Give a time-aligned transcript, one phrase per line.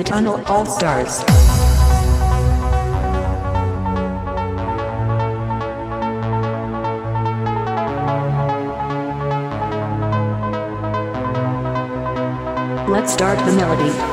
[0.00, 1.20] the Tunnel All Stars.
[12.88, 14.09] Let's start the melody.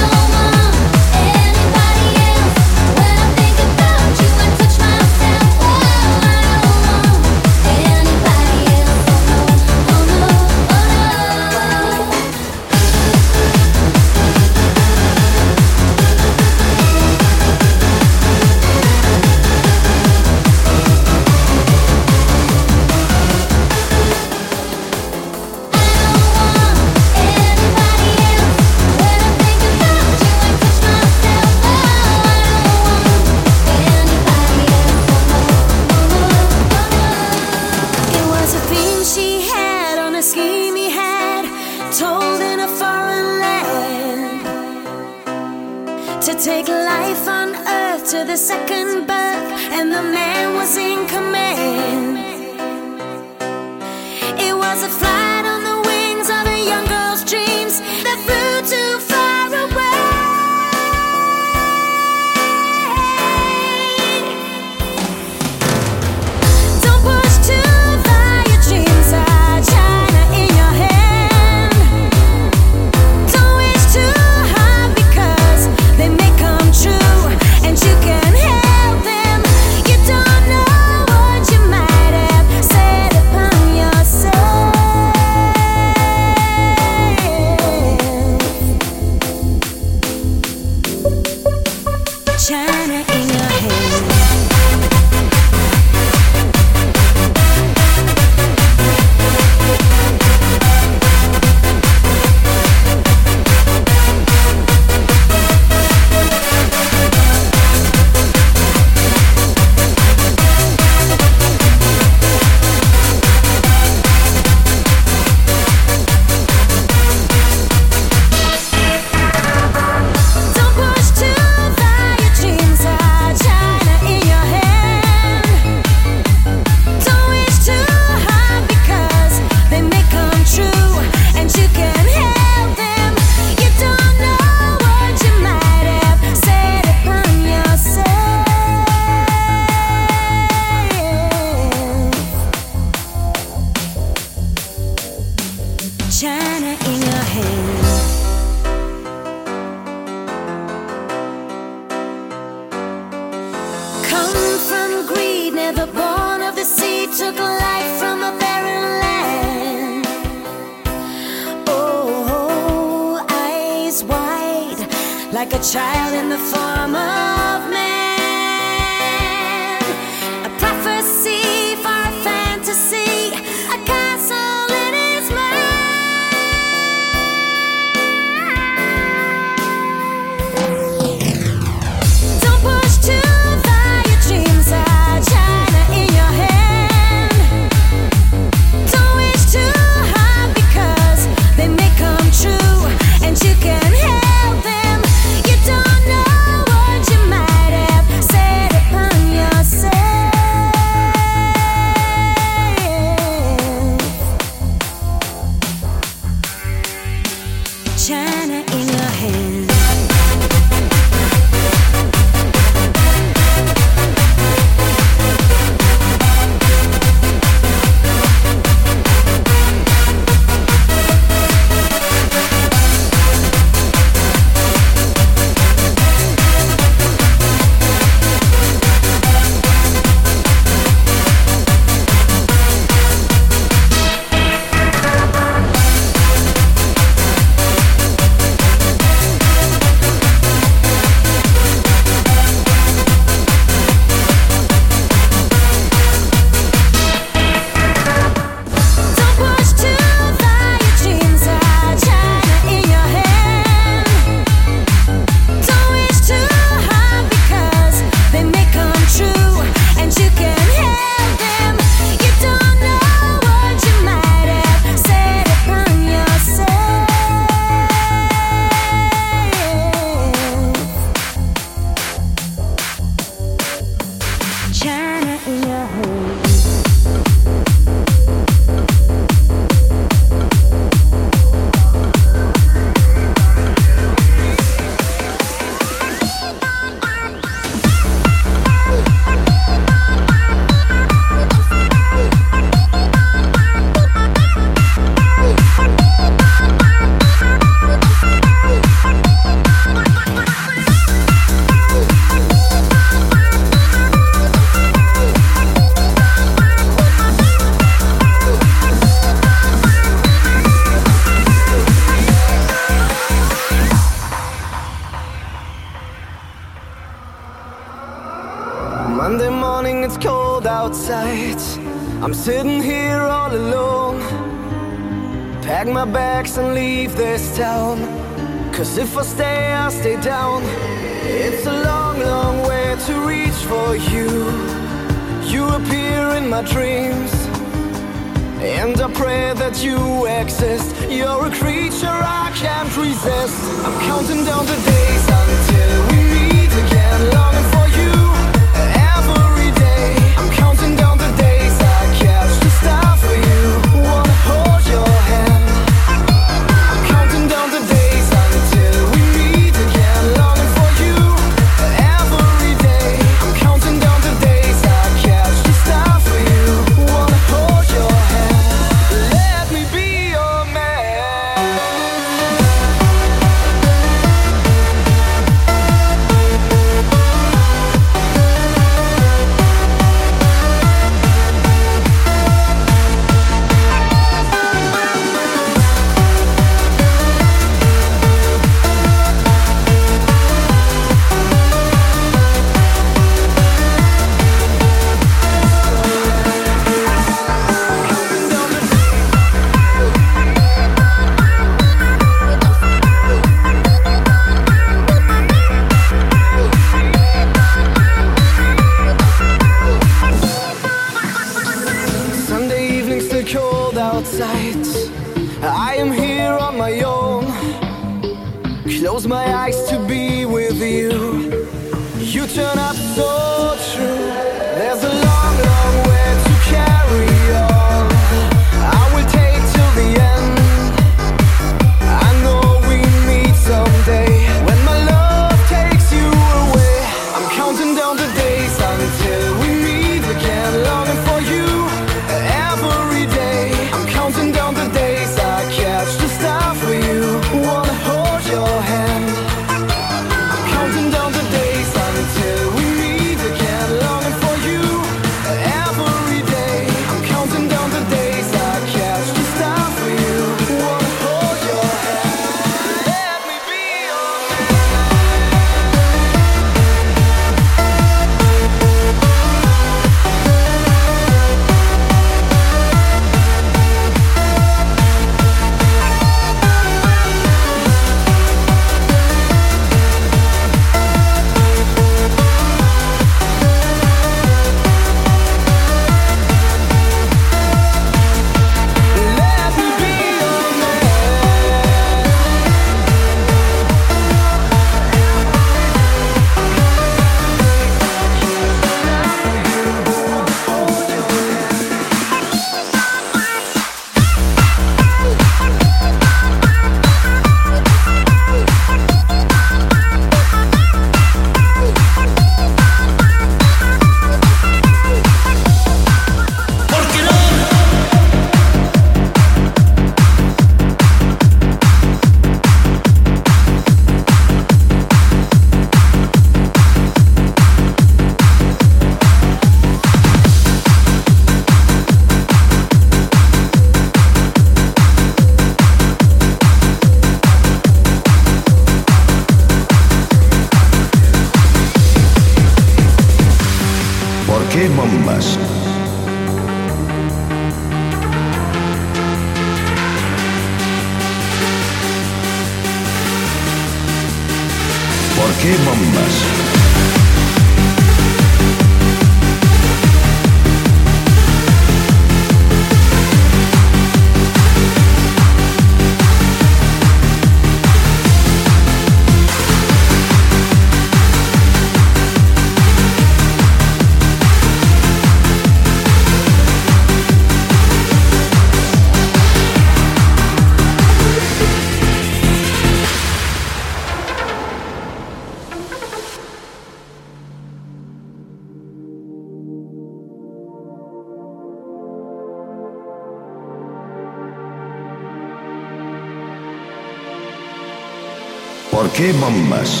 [599.18, 600.00] Qué bombas?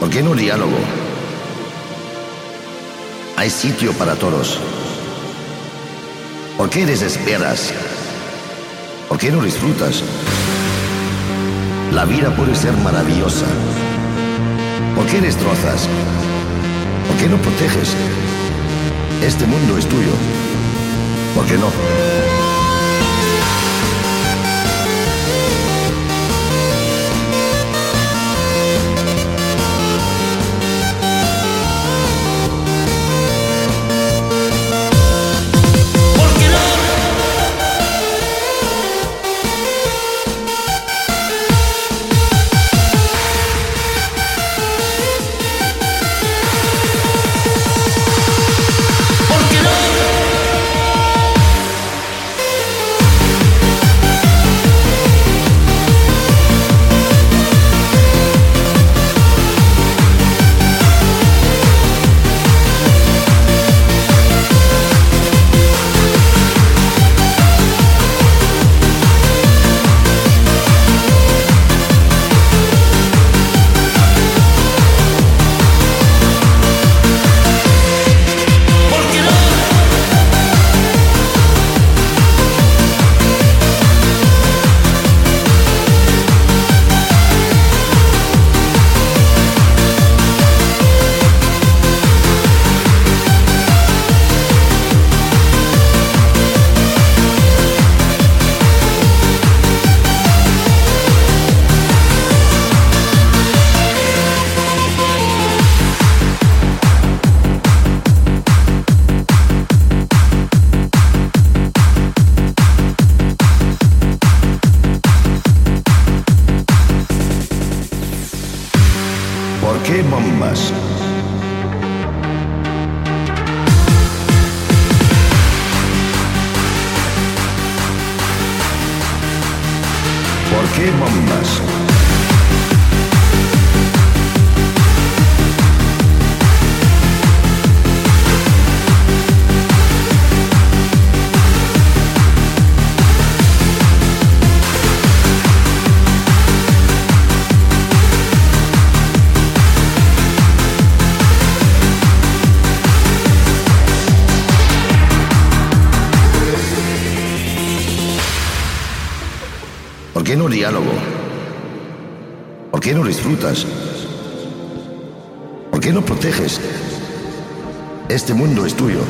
[0.00, 0.78] ¿Por qué no diálogo?
[3.36, 4.58] Hay sitio para todos.
[6.58, 7.72] ¿Por qué desesperas?
[9.08, 10.02] ¿Por qué no disfrutas?
[11.92, 13.46] La vida puede ser maravillosa.
[14.96, 15.86] ¿Por qué destrozas?
[17.06, 17.94] ¿Por qué no proteges?
[19.24, 20.14] Este mundo es tuyo.
[21.36, 22.51] ¿Por qué no?
[162.72, 163.66] ¿Por qué no disfrutas?
[165.70, 166.58] ¿Por qué no proteges?
[168.08, 169.00] Este mundo es tuyo.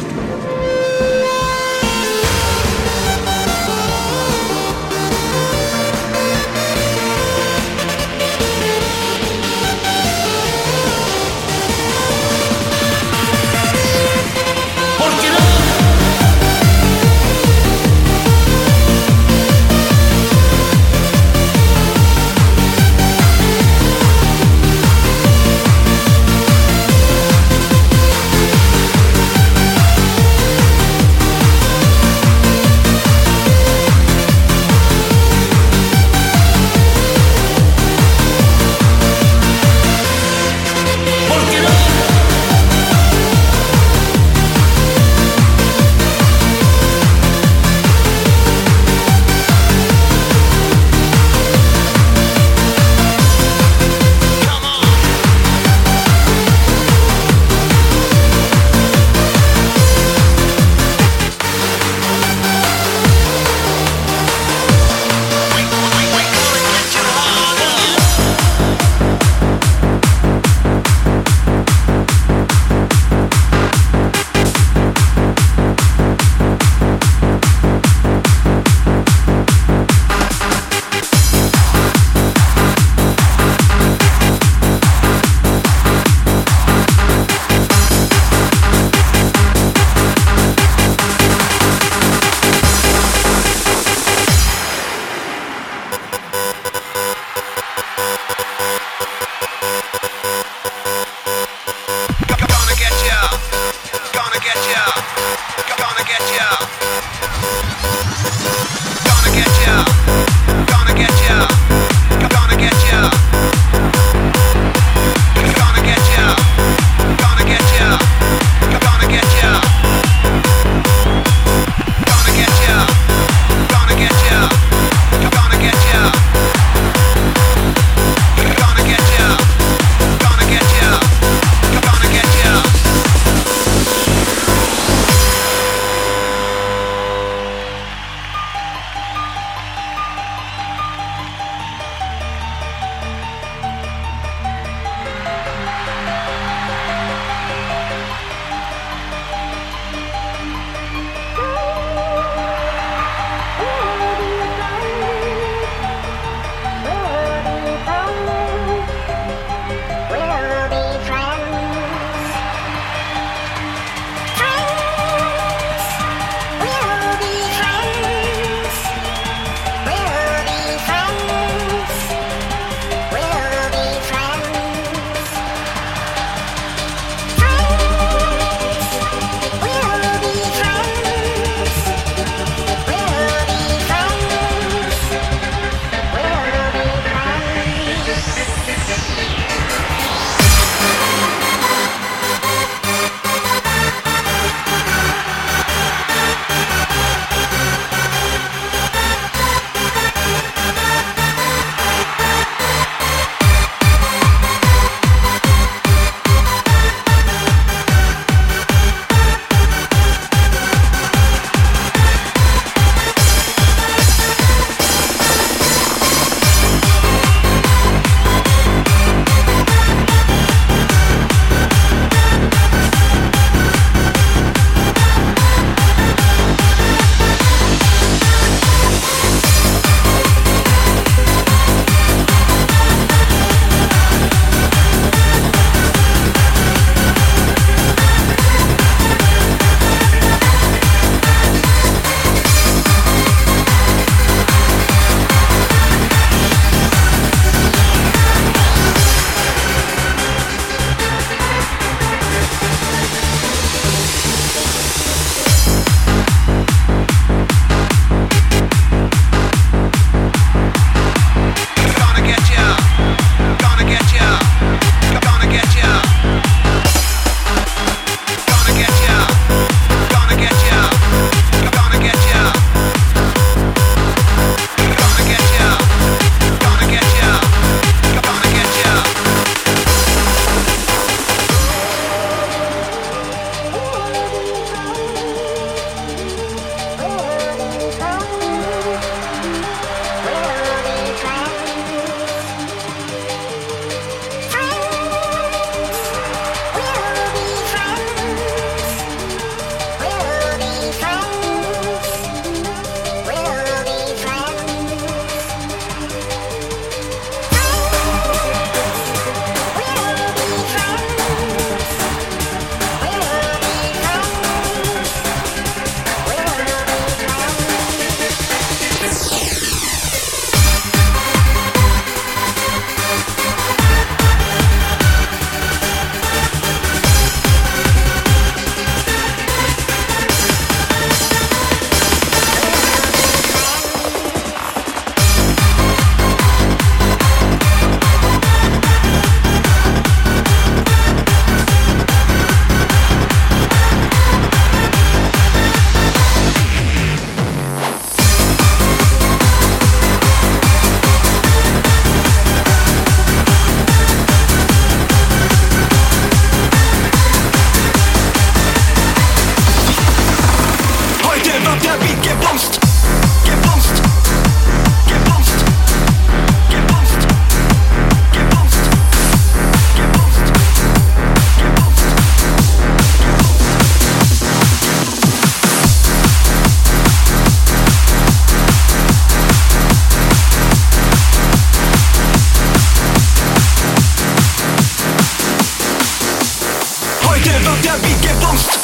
[387.93, 388.82] ja wie gewohnst.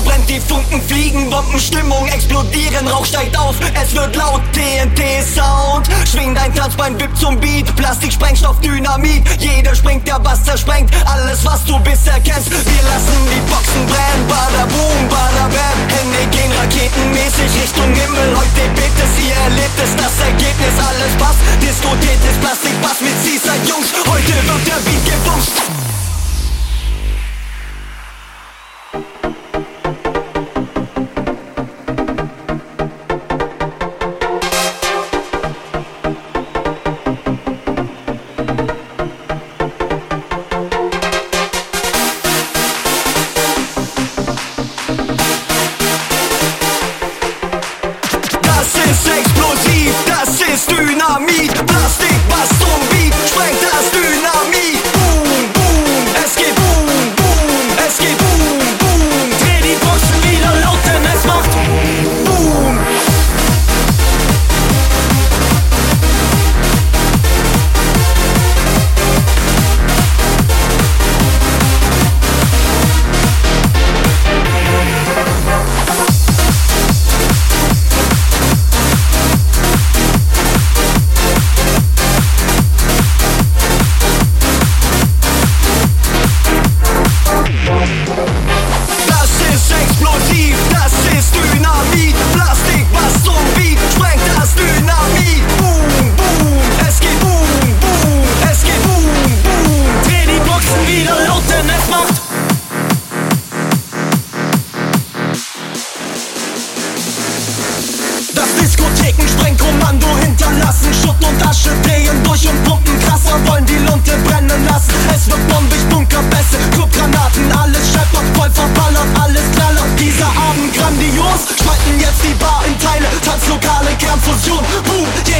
[0.00, 5.88] Brennt, die Funken fliegen, Bombenstimmung explodieren, Rauch steigt auf, es wird laut, TNT-Sound.
[6.10, 9.24] Schwing dein Tanzbein, wipp zum Beat, Plastik, Sprengstoff, Dynamit.
[9.38, 12.50] Jeder springt, der Bass zersprengt, alles was du bisher kennst.
[12.50, 15.78] Wir lassen die Boxen brennen, bada boom, bada bam.
[15.88, 21.40] Hände gehen raketenmäßig Richtung Himmel, heute bebt es, ihr erlebt es, das Ergebnis, alles passt.
[21.60, 25.87] Diskutiert ist Plastik, Bass mit Seaside Jungs, heute wird der Beat gebumst.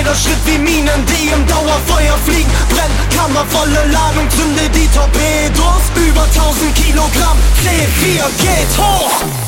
[0.09, 2.50] Jeder Schritt wie Minen, die im Dauerfeuer fliegen.
[2.70, 5.82] Brenn, kammervolle Ladung, zünde die Torpedos.
[5.96, 9.47] Über 1000 Kilogramm, C4 geht hoch